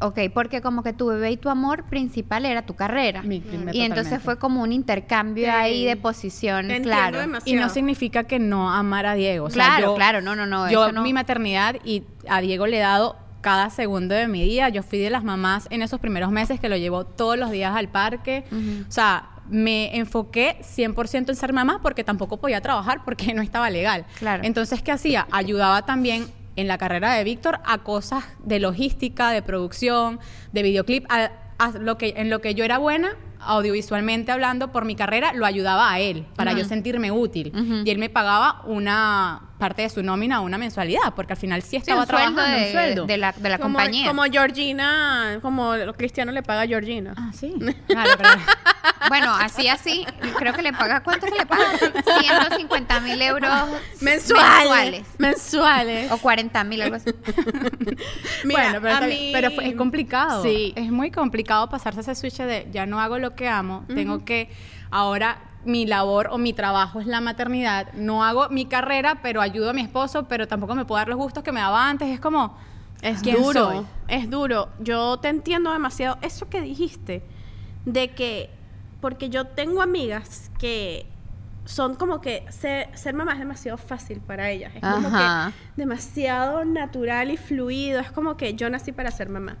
[0.00, 3.22] Ok, porque como que tu bebé y tu amor principal era tu carrera.
[3.22, 4.24] Mi primer- y entonces totalmente.
[4.24, 7.18] fue como un intercambio Te- ahí de posición, te entiendo claro.
[7.18, 7.58] demasiado.
[7.58, 9.46] Y no significa que no amar a Diego.
[9.46, 12.40] O sea, Claro, yo- claro, no, no, no, Yo eso no- mi maternidad y a
[12.40, 14.68] Diego le he dado cada segundo de mi día.
[14.68, 17.74] Yo fui de las mamás en esos primeros meses que lo llevó todos los días
[17.74, 18.44] al parque.
[18.88, 23.70] O sea, me enfoqué 100% en ser mamá porque tampoco podía trabajar porque no estaba
[23.70, 24.06] legal.
[24.18, 24.42] Claro.
[24.44, 25.26] Entonces, ¿qué hacía?
[25.30, 30.18] Ayudaba también en la carrera de Víctor a cosas de logística, de producción,
[30.52, 34.84] de videoclip, a, a lo que, en lo que yo era buena audiovisualmente hablando por
[34.84, 37.52] mi carrera lo ayudaba a él para yo sentirme útil
[37.84, 41.70] y él me pagaba una parte de su nómina una mensualidad porque al final sí
[41.70, 44.06] Sí, estaba un sueldo trabajando de, un sueldo de la, de la como, compañía.
[44.08, 47.14] como Georgina, como Cristiano le paga a Georgina.
[47.16, 47.52] ah sí
[47.88, 48.30] claro pero
[49.08, 50.04] Bueno, así, así,
[50.38, 51.64] creo que le paga, ¿cuánto que le paga?
[52.20, 53.50] 150 mil euros
[54.00, 55.04] Mensuales.
[55.18, 56.10] Mensuales.
[56.12, 57.10] O 40 mil, algo así.
[58.44, 60.42] Mira, bueno, pero, a está bien, mí- pero fue- es complicado.
[60.42, 60.72] Sí.
[60.76, 64.50] Es muy complicado pasarse ese switch de ya no hago lo que amo, tengo que
[64.90, 69.70] ahora mi labor o mi trabajo es la maternidad, no hago mi carrera, pero ayudo
[69.70, 72.20] a mi esposo, pero tampoco me puedo dar los gustos que me daba antes, es
[72.20, 72.56] como
[73.02, 73.86] Es ¿quién duro, soy?
[74.08, 74.68] es duro.
[74.80, 76.16] Yo te entiendo demasiado.
[76.22, 77.22] Eso que dijiste,
[77.84, 78.50] de que,
[79.00, 81.06] porque yo tengo amigas que
[81.64, 84.72] son como que ser, ser mamá es demasiado fácil para ellas.
[84.74, 85.52] Es como Ajá.
[85.52, 88.00] que demasiado natural y fluido.
[88.00, 89.56] Es como que yo nací para ser mamá.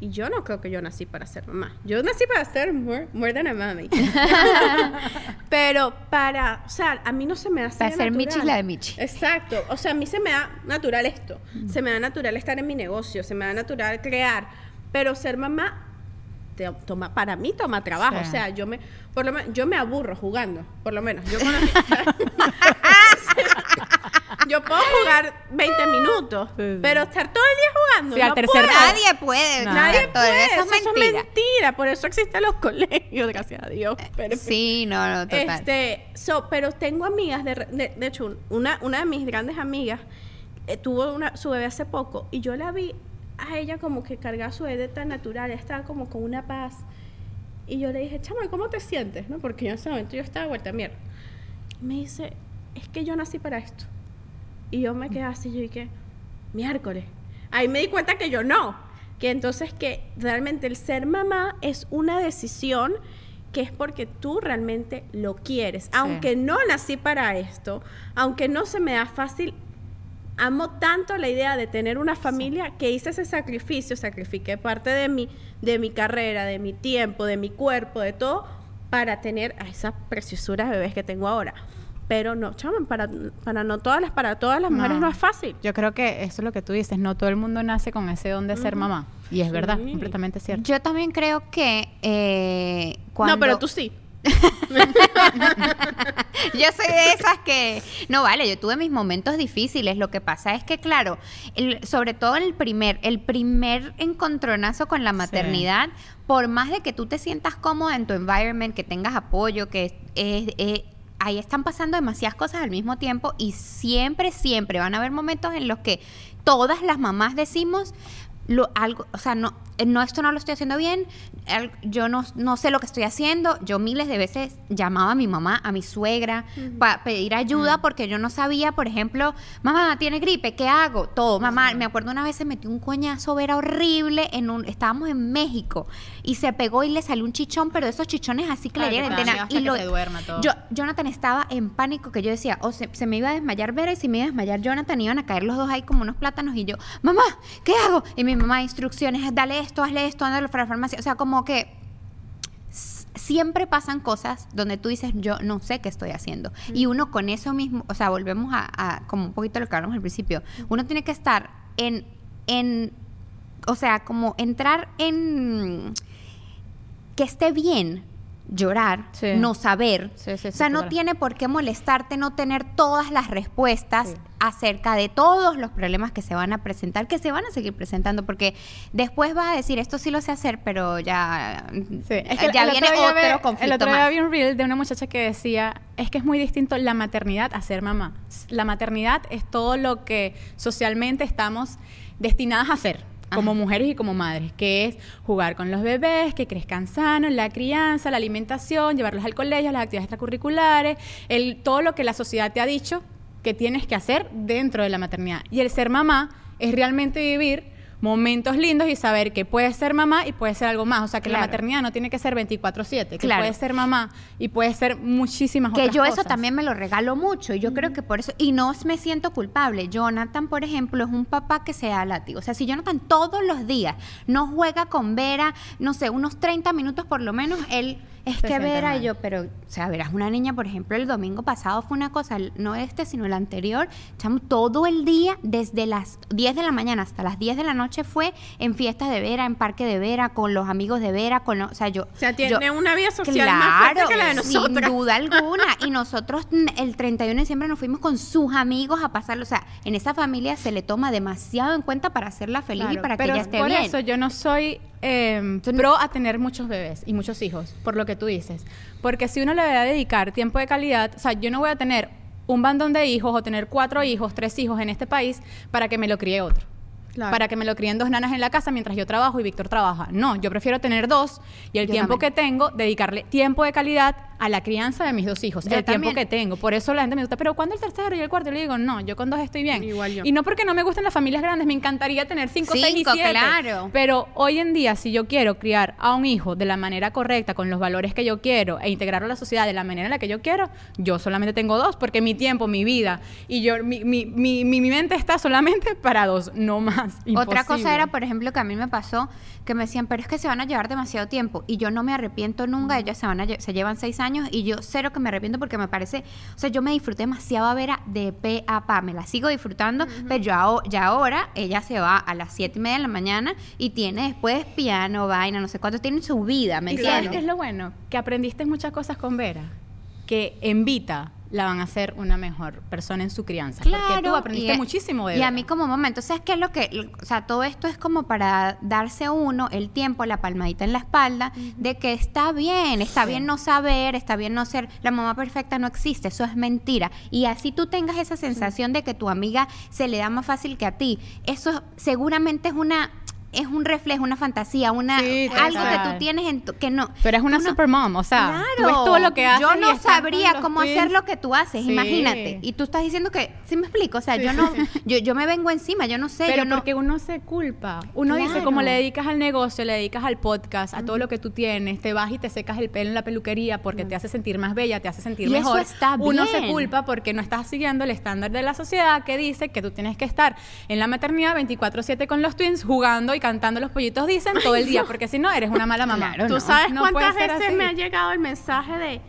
[0.00, 1.74] Y yo no creo que yo nací para ser mamá.
[1.84, 3.88] Yo nací para ser more, more than a mommy.
[5.50, 8.10] Pero para, o sea, a mí no se me hace Para ser.
[8.12, 9.00] Michi la de Michi.
[9.00, 9.64] Exacto.
[9.68, 11.40] O sea, a mí se me da natural esto.
[11.68, 13.22] Se me da natural estar en mi negocio.
[13.24, 14.48] Se me da natural crear.
[14.92, 15.84] Pero ser mamá,
[16.54, 18.18] te- toma, para mí toma trabajo.
[18.22, 18.28] Sí.
[18.28, 18.78] O sea, yo me,
[19.14, 20.64] por lo menos, yo me aburro jugando.
[20.84, 21.24] Por lo menos.
[21.30, 21.58] Yo, con la-
[24.48, 26.48] yo puedo jugar 20 minutos.
[26.56, 26.78] Sí, sí.
[26.82, 28.16] Pero estar todo el día jugando.
[28.16, 28.80] Sí, al no tercer puedo.
[28.80, 29.64] Nadie puede.
[29.64, 29.72] No.
[29.74, 30.44] Nadie todo puede.
[30.46, 31.72] Eso es mentira.
[31.76, 33.96] Por eso existen los colegios, gracias a Dios.
[34.16, 35.50] Pero, Sí, no, no, total.
[35.50, 39.58] este, so, pero tengo amigas, de, re- de, de hecho, una, una de mis grandes
[39.58, 40.00] amigas
[40.66, 42.94] eh, tuvo una, su bebé hace poco y yo la vi
[43.38, 46.74] a ella como que cargaba su bebé tan natural, ella estaba como con una paz.
[47.66, 49.28] Y yo le dije, chama, ¿cómo te sientes?
[49.28, 49.38] ¿No?
[49.38, 50.96] Porque en ese momento yo estaba vuelta a mierda.
[51.80, 52.32] Me dice,
[52.74, 53.84] es que yo nací para esto.
[54.70, 55.88] Y yo me quedé así, yo dije,
[56.52, 57.04] miércoles.
[57.50, 58.76] Ahí me di cuenta que yo no.
[59.18, 62.94] Que entonces que realmente el ser mamá es una decisión
[63.52, 65.88] que es porque tú realmente lo quieres.
[65.92, 67.82] Aunque no nací para esto,
[68.14, 69.54] aunque no se me da fácil,
[70.36, 75.08] amo tanto la idea de tener una familia que hice ese sacrificio, sacrifiqué parte de
[75.08, 75.28] mi,
[75.62, 78.46] de mi carrera, de mi tiempo, de mi cuerpo, de todo,
[78.90, 81.54] para tener a esas preciosuras bebés que tengo ahora.
[82.08, 83.08] Pero no, chaman, para,
[83.44, 85.00] para no todas las, para todas las mujeres No.
[85.02, 85.54] no es fácil.
[85.62, 88.08] Yo creo que eso es lo que tú dices, no todo el mundo nace con
[88.08, 89.06] ese don de ser mamá.
[89.30, 90.64] Y es verdad, completamente cierto.
[90.72, 93.36] Yo también creo que eh, cuando...
[93.36, 93.92] No, pero tú sí.
[96.54, 99.96] Yo soy de esas que, no vale, yo tuve mis momentos difíciles.
[99.96, 101.18] Lo que pasa es que, claro,
[101.54, 105.88] el- sobre todo el primer, el primer encontronazo con la maternidad,
[106.26, 109.98] por más de que tú te sientas cómoda en tu environment, que tengas apoyo, que
[110.14, 110.82] es- es-
[111.18, 115.54] ahí están pasando demasiadas cosas al mismo tiempo y siempre, siempre van a haber momentos
[115.54, 116.00] en los que
[116.44, 117.94] todas las mamás decimos
[118.48, 121.06] lo, algo, o sea, no, eh, no, esto no lo estoy haciendo bien,
[121.82, 123.58] yo no, no sé lo que estoy haciendo.
[123.64, 126.44] Yo miles de veces llamaba a mi mamá, a mi suegra,
[126.78, 131.08] para pedir ayuda porque yo no sabía, por ejemplo, mamá, tiene gripe, ¿qué hago?
[131.08, 135.08] Todo, mamá, me acuerdo una vez se metió un coñazo vera horrible en un, estábamos
[135.08, 135.86] en México
[136.22, 139.00] y se pegó y le salió un chichón, pero esos chichones así que Claro, le
[139.00, 140.40] hasta Y que lo, se duerma todo.
[140.40, 143.72] yo, Jonathan estaba en pánico que yo decía, o se, se me iba a desmayar
[143.72, 146.02] Vera y si me iba a desmayar Jonathan, iban a caer los dos ahí como
[146.02, 147.22] unos plátanos y yo, mamá,
[147.64, 148.02] ¿qué hago?
[148.16, 150.98] Y mi mamá, instrucciones, dale esto, hazle esto, ándale para la farmacia.
[150.98, 151.68] O sea, como que
[153.14, 156.52] siempre pasan cosas donde tú dices, yo no sé qué estoy haciendo.
[156.72, 159.76] Y uno con eso mismo, o sea, volvemos a, a como un poquito lo que
[159.76, 162.06] hablamos al principio, uno tiene que estar en,
[162.46, 162.92] en,
[163.66, 165.94] o sea, como entrar en
[167.16, 168.04] que esté bien
[168.50, 169.34] llorar, Sí.
[169.36, 170.10] no saber.
[170.14, 170.88] Sí, sí, o sea, no claro.
[170.88, 176.22] tiene por qué molestarte no tener todas las respuestas acerca de todos los problemas que
[176.22, 178.54] se van a presentar, que se van a seguir presentando, porque
[178.92, 181.66] después va a decir, esto sí lo sé hacer, pero ya,
[182.08, 184.10] es que ya el viene otro otro ve- conflicto El otro día más.
[184.10, 187.50] vi un reel de una muchacha que decía, es que es muy distinto la maternidad
[187.52, 188.14] a ser mamá.
[188.48, 191.78] La maternidad es todo lo que socialmente estamos
[192.18, 196.46] destinadas a hacer como mujeres y como madres, que es jugar con los bebés, que
[196.46, 201.94] crezcan sanos, la crianza, la alimentación, llevarlos al colegio, las actividades extracurriculares, el, todo lo
[201.94, 203.02] que la sociedad te ha dicho
[203.42, 205.42] que tienes que hacer dentro de la maternidad.
[205.50, 210.26] Y el ser mamá es realmente vivir momentos lindos y saber que puedes ser mamá
[210.26, 211.02] y puedes ser algo más.
[211.02, 213.42] O sea, que la maternidad no tiene que ser 24/7, que Claro.
[213.42, 216.18] puedes ser mamá y puedes ser muchísimas que otras yo cosas.
[216.20, 218.96] eso también me lo regalo mucho y yo creo que por eso y no me
[218.98, 222.66] siento culpable Jonathan por ejemplo es un papá que se da látigo o sea si
[222.66, 227.32] Jonathan todos los días no juega con Vera no sé unos 30 minutos por lo
[227.32, 227.98] menos él
[228.30, 229.00] es que Vera mal.
[229.00, 232.10] y yo pero o sea verás una niña por ejemplo el domingo pasado fue una
[232.10, 233.88] cosa no este sino el anterior
[234.18, 237.74] chamo todo el día desde las 10 de la mañana hasta las 10 de la
[237.74, 241.40] noche fue en fiestas de Vera en parque de Vera con los amigos de Vera
[241.40, 244.16] con los- o sea yo O sea, tiene yo- una vida social más fuerte que
[244.16, 244.90] la de sin nosotras.
[244.90, 245.64] duda alguna.
[245.86, 249.42] Y nosotros el 31 de diciembre nos fuimos con sus amigos a pasarlo.
[249.42, 252.98] O sea, en esa familia se le toma demasiado en cuenta para hacerla feliz y
[252.98, 253.82] para que ella esté por bien.
[253.82, 258.06] eso yo no soy eh, pro a tener muchos bebés y muchos hijos, por lo
[258.06, 258.64] que tú dices.
[259.02, 261.70] Porque si uno le va a dedicar tiempo de calidad, o sea, yo no voy
[261.70, 262.08] a tener
[262.46, 265.98] un bandón de hijos o tener cuatro hijos, tres hijos en este país para que
[265.98, 266.66] me lo críe otro.
[267.14, 267.30] Claro.
[267.32, 269.68] Para que me lo críen dos nanas en la casa mientras yo trabajo y Víctor
[269.68, 270.08] trabaja.
[270.12, 271.40] No, yo prefiero tener dos
[271.72, 272.32] y el Yo tiempo también.
[272.32, 275.64] que tengo, dedicarle tiempo de calidad a la crianza de mis dos hijos.
[275.64, 276.56] Yo el tiempo que tengo.
[276.56, 278.50] Por eso la gente me gusta, pero ¿cuándo el tercero y el cuarto?
[278.50, 279.82] Yo le digo, no, yo con dos estoy bien.
[279.84, 280.22] Igual yo.
[280.24, 283.04] Y no porque no me gusten las familias grandes, me encantaría tener cinco, seis y
[283.04, 283.30] siete.
[283.30, 283.90] claro.
[283.92, 287.54] Pero hoy en día, si yo quiero criar a un hijo de la manera correcta,
[287.54, 290.10] con los valores que yo quiero, e integrarlo a la sociedad de la manera en
[290.10, 293.82] la que yo quiero, yo solamente tengo dos, porque mi tiempo, mi vida y yo,
[293.82, 297.16] mi, mi, mi, mi- mente está solamente para dos, no más.
[297.36, 299.28] Otra cosa era, por ejemplo, que a mí me pasó
[299.64, 301.62] que me decían, pero es que se van a llevar demasiado tiempo.
[301.66, 302.98] Y yo no me arrepiento nunca.
[302.98, 305.58] Ellas se, van a, lle- se llevan seis años y yo cero que me arrepiento
[305.58, 309.00] porque me parece, o sea, yo me disfruté demasiado a Vera de pe a pa.
[309.02, 312.82] Me la sigo disfrutando, pero yo ya ahora ella se va a las siete y
[312.82, 316.80] media de la mañana y tiene después piano, vaina, no sé cuánto, tiene su vida,
[316.80, 317.30] ¿me ¿Y sabes entiendes?
[317.32, 317.92] qué es lo bueno?
[318.10, 319.62] Que aprendiste muchas cosas con Vera,
[320.26, 323.82] que en Vita la van a hacer una mejor persona en su crianza.
[323.82, 326.70] porque tú aprendiste y- muchísimo de Y a mí como momento, ¿sabes qué es lo
[326.72, 330.84] que, o sea, todo esto es como para darse a uno el tiempo, la palmadita
[330.84, 334.88] en la espalda, de que está bien, está bien no saber, está bien no ser,
[335.02, 337.10] la mamá perfecta no existe, eso es mentira.
[337.30, 340.76] Y así tú tengas esa sensación de que tu amiga se le da más fácil
[340.76, 343.10] que a ti, eso seguramente es una
[343.58, 347.08] es un reflejo, una fantasía, una Sí, algo que tú tienes en tu, que no.
[347.22, 349.04] Tú eres una tú no- supermom, o sea, tú ves Claro.
[349.04, 349.60] todo lo que haces.
[349.60, 350.96] Yo no sabría cómo twins.
[350.98, 351.92] hacer lo que tú haces, Sí.
[351.92, 352.58] imagínate.
[352.62, 354.18] Y tú estás diciendo que, ¿sí me explico?
[354.18, 354.70] O sea, yo no,
[355.04, 356.76] yo, yo me vengo encima, yo no sé, Pero yo no.
[356.76, 358.00] porque uno se culpa.
[358.14, 361.38] Uno dice, como le dedicas al negocio, le dedicas al podcast, a todo lo que
[361.38, 364.28] tú tienes, te vas y te secas el pelo en la peluquería porque te hace
[364.28, 365.80] sentir más bella, te hace sentir Y eso mejor.
[365.80, 366.72] está Uno se bien.
[366.72, 370.16] culpa porque no estás siguiendo el estándar de la sociedad que dice que tú tienes
[370.16, 370.56] que estar
[370.88, 374.84] en la maternidad 24/7 con los twins jugando y cantando los pollitos dicen todo el
[374.86, 376.34] día, porque si no eres una mala mamá.
[376.34, 376.60] Claro, ¿Tú no.
[376.60, 377.74] sabes No cuántas veces así.
[377.74, 379.20] me ha llegado el mensaje de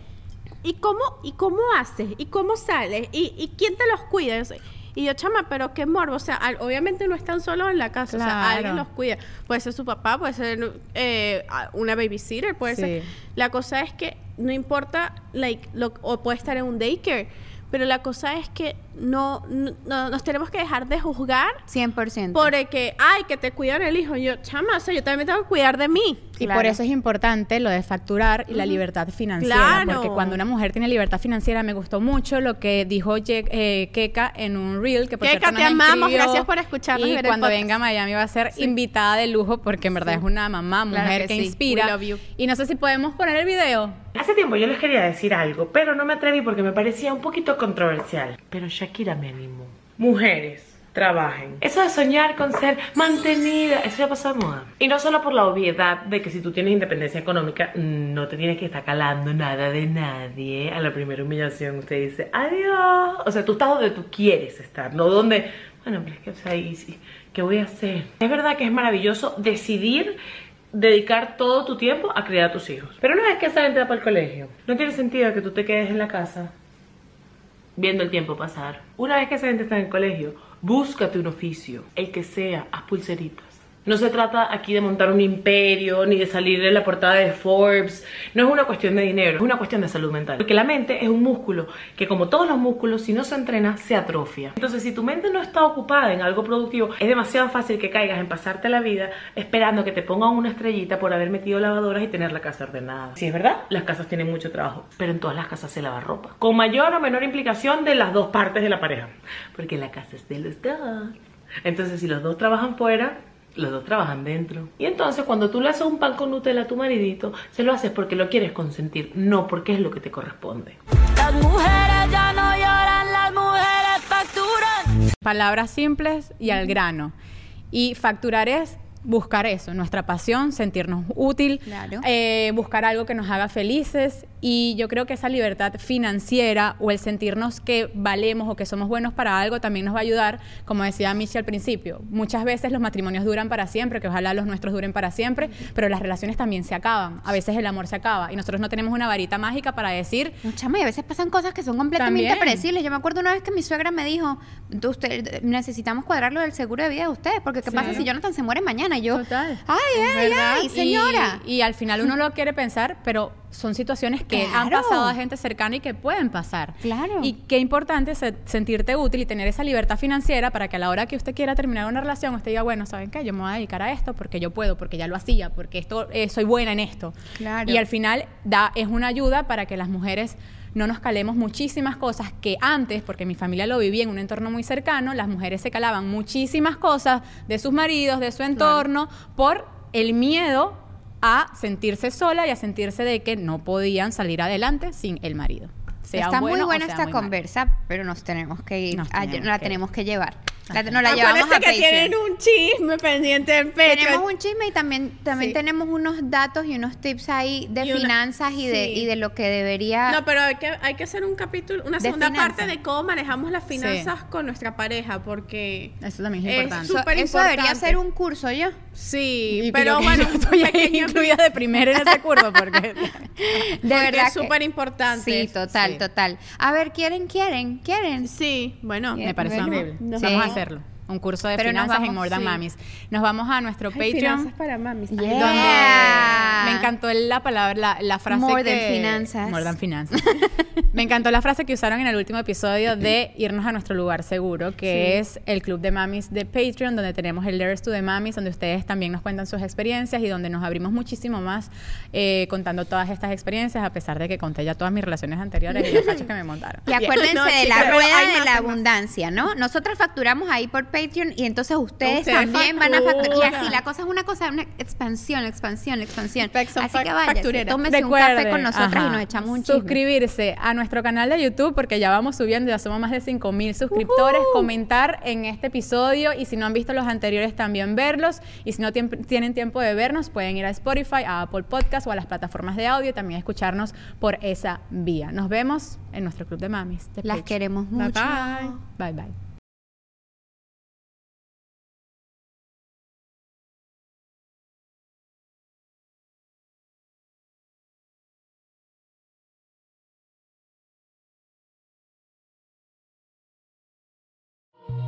[0.62, 2.10] ¿y cómo, y cómo haces?
[2.18, 3.08] ¿Y cómo sales?
[3.14, 4.38] ¿Y, y quién te los cuida?
[4.38, 4.60] Yo sé-
[4.96, 6.16] Y yo, chama, pero qué morbo.
[6.16, 8.18] O sea, al- obviamente no están solos en la casa.
[8.18, 9.18] O sea, alguien los cuida.
[9.48, 12.82] Puede ser su papá, puede ser eh, a- una babysitter, puede Sí.
[12.82, 13.04] ser.
[13.36, 17.30] La cosa es que no importa, like, lo- o puede estar en un daycare.
[17.72, 22.34] Pero la cosa es que no, no- no- nos tenemos que dejar de juzgar 100%.
[22.34, 24.16] por el que, ay, que te cuidan el hijo.
[24.16, 26.20] Yo, chama, o sea, yo también me tengo que cuidar de mí.
[26.40, 26.60] Y Claro.
[26.60, 29.56] por eso es importante lo de facturar y la libertad financiera.
[29.56, 29.94] Claro.
[29.96, 33.90] Porque cuando una mujer tiene libertad financiera, me gustó mucho lo que dijo Ye- eh,
[33.94, 35.10] Keka en un reel.
[35.10, 36.18] Que por Keka, cierto, te nos amamos, escribió.
[36.24, 39.60] gracias por escucharnos y ver cuando venga a Miami va a ser invitada de lujo
[39.62, 41.46] porque en verdad es una mamá, Claro mujer que que, sí.
[41.46, 41.86] inspira.
[41.86, 42.18] We love you.
[42.38, 43.94] Y no sé si podemos poner el video.
[44.18, 47.22] Hace tiempo yo les quería decir algo, pero no me atreví porque me parecía un
[47.22, 48.38] poquito controversial.
[48.50, 49.68] Pero Shakira me animó.
[50.00, 51.58] Mujeres, trabajen.
[51.62, 54.64] Eso de soñar con ser mantenida, eso ya pasó de moda.
[54.80, 58.38] Y no solo por la obviedad de que si tú tienes independencia económica, no te
[58.38, 60.72] tienes que estar calando nada de nadie.
[60.72, 63.18] A la primera humillación usted dice, adiós.
[63.26, 65.52] O sea, tú estás donde tú quieres estar, no donde,
[65.84, 66.76] bueno, pero es que, o sea, y
[67.34, 68.04] ¿qué voy a hacer?
[68.20, 70.18] Es verdad que es maravilloso decidir
[70.72, 72.96] dedicar todo tu tiempo a criar a tus hijos.
[73.02, 75.52] Pero una vez que salen te va para el colegio, no tiene sentido que tú
[75.52, 76.52] te quedes en la casa
[77.80, 78.82] viendo el tiempo pasar.
[78.98, 82.84] Una vez que esa gente en el colegio, búscate un oficio, el que sea, haz
[82.84, 83.49] pulseritas.
[83.86, 87.32] No se trata aquí de montar un imperio ni de salir en la portada de
[87.32, 88.06] Forbes.
[88.34, 90.38] No es una cuestión de dinero, es una cuestión de salud mental.
[90.38, 93.78] Porque la mente es un músculo que como todos los músculos, si no se entrena,
[93.78, 94.52] se atrofia.
[94.56, 98.20] Entonces, si tu mente no está ocupada en algo productivo, es demasiado fácil que caigas
[98.20, 102.08] en pasarte la vida esperando que te pongan una estrellita por haber metido lavadoras y
[102.08, 103.16] tener la casa ordenada.
[103.16, 106.02] Si es verdad, las casas tienen mucho trabajo, pero en todas las casas se lava
[106.02, 106.36] ropa.
[106.38, 109.08] Con mayor o menor implicación de las dos partes de la pareja.
[109.56, 111.10] Porque la casa es de los dos.
[111.64, 113.18] Entonces, si los dos trabajan fuera,
[113.56, 114.70] los dos trabajan dentro.
[114.78, 117.74] Y entonces, cuando tú le haces un pan con Nutella a tu maridito, se lo
[117.74, 120.78] haces porque lo quieres consentir, no porque es lo que te corresponde.
[121.16, 125.12] Las mujeres ya no lloran, las mujeres facturan.
[125.22, 127.14] Palabras simples y al grano.
[127.72, 132.02] Y facturar es buscar eso, nuestra pasión, sentirnos útil, Claro.
[132.06, 136.92] eh, buscar algo que nos haga felices y yo creo que esa libertad financiera o
[136.92, 140.40] el sentirnos que valemos o que somos buenos para algo también nos va a ayudar,
[140.66, 144.46] como decía Michi al principio, muchas veces los matrimonios duran para siempre, que ojalá los
[144.46, 147.96] nuestros duren para siempre, pero las relaciones también se acaban, a veces el amor se
[147.96, 151.30] acaba y nosotros no tenemos una varita mágica para decir, chama, y a veces pasan
[151.30, 152.40] cosas que son completamente También.
[152.40, 152.84] predecibles.
[152.84, 154.40] Yo me acuerdo una vez que mi suegra me dijo,
[154.82, 157.76] "Tú, usted, necesitamos cuadrar lo del seguro de vida de ustedes, porque ¿qué Sí.
[157.76, 158.89] pasa si Jonathan se muere mañana?
[158.98, 159.60] Y yo, Total.
[159.68, 161.42] ay, ay, ay, señora.
[161.46, 165.14] Y, y al final uno lo quiere pensar, pero son situaciones que han pasado a
[165.16, 166.76] gente cercana y que pueden pasar.
[166.82, 167.20] Claro.
[167.24, 170.90] Y qué importante es sentirte útil y tener esa libertad financiera para que a la
[170.90, 173.24] hora que usted quiera terminar una relación, usted diga, bueno, ¿saben qué?
[173.24, 175.80] Yo me voy a dedicar a esto porque yo puedo, porque ya lo hacía, porque
[175.80, 177.14] esto eh, soy buena en esto.
[177.38, 177.70] Claro.
[177.72, 180.38] Y al final da, es una ayuda para que las mujeres
[180.74, 184.52] no nos calemos muchísimas cosas que antes, porque mi familia lo vivía en un entorno
[184.52, 189.68] muy cercano, las mujeres se calaban muchísimas cosas de sus maridos, de su entorno, por
[189.94, 190.78] el miedo
[191.22, 195.68] a sentirse sola y a sentirse de que no podían salir adelante sin el marido.
[196.04, 199.00] Sea Está bueno muy buena esta conversa, pero nos tenemos que ir.
[199.12, 200.38] A- tenemos la tenemos que llevar.
[200.74, 201.74] La, nos la llevamos a que Patreon.
[201.76, 203.98] tienen un chisme pendiente en Patreon.
[203.98, 205.54] Tenemos un chisme y también, también Sí.
[205.54, 209.02] tenemos unos datos y unos tips ahí de Y una- finanzas y, de, sí.
[209.02, 210.12] y de lo que debería...
[210.12, 212.56] No, pero hay que, hay que hacer un capítulo, una segunda finanzas.
[212.58, 216.86] parte de cómo manejamos las finanzas con nuestra pareja, porque Eso también es Es importante.
[216.86, 217.86] eso, súper eso debería importante.
[217.88, 218.68] ser un curso, ¿yo?
[218.94, 222.94] sí, Y pero creo que bueno, yo estoy incluida de primera en ese curso porque
[223.40, 225.24] De Porque verdad es súper importante.
[225.48, 225.98] Sí, total, Sí.
[225.98, 226.38] total.
[226.58, 228.28] A ver, ¿quieren, quieren, quieren?
[228.28, 229.16] Sí, bueno.
[229.16, 229.96] me parece increíble.
[230.02, 230.58] Nos Vamos a vamos.
[230.60, 230.99] Hacerlo.
[231.10, 232.46] Un curso de Pero finanzas en More Than sí.
[232.46, 232.78] Mamis.
[233.10, 234.38] Nos vamos a nuestro Ay, Patreon.
[234.38, 235.10] finanzas para mamis.
[235.10, 235.18] Yeah.
[235.22, 238.70] Donde me encantó la palabra, la, la frase More que...
[238.70, 239.50] than finanzas.
[239.50, 240.22] More than finanzas.
[240.94, 244.22] me encantó la frase que usaron en el último episodio de irnos a nuestro lugar
[244.22, 248.04] seguro, que es el club de mamis de Patreon, donde tenemos el Letters to the
[248.04, 251.72] Mamis, donde ustedes también nos cuentan sus experiencias y donde nos abrimos muchísimo más
[252.14, 255.90] eh, contando todas estas experiencias, a pesar de que conté ya todas mis relaciones anteriores
[255.90, 256.84] y los cachos que me montaron.
[256.86, 259.56] Y acuérdense No, de la rueda de la abundancia, ¿no?
[259.56, 263.52] Nosotros facturamos ahí por Patreon y entonces ustedes, Ustedes también van a facturar.
[263.52, 266.50] Y así, la cosa es una cosa, una expansión, expansión, expansión.
[266.70, 267.72] Son Así que factureras.
[267.74, 269.76] tómese un café con nosotras y ajá, nos echamos un chisme.
[269.76, 273.52] Suscribirse a nuestro canal de YouTube porque ya vamos subiendo, ya somos más de 5
[273.52, 274.42] mil suscriptores.
[274.54, 278.42] Comentar en este episodio y si no han visto los anteriores también verlos.
[278.66, 282.12] Y si no tienen tiempo de vernos, pueden ir a Spotify, a Apple Podcast o
[282.12, 285.32] a las plataformas de audio y también escucharnos por esa vía.
[285.32, 287.08] Nos vemos en nuestro club de mamis.
[287.14, 287.44] de Las Patreon.
[287.46, 288.22] queremos Bye, mucho.
[288.98, 289.49] Bye bye.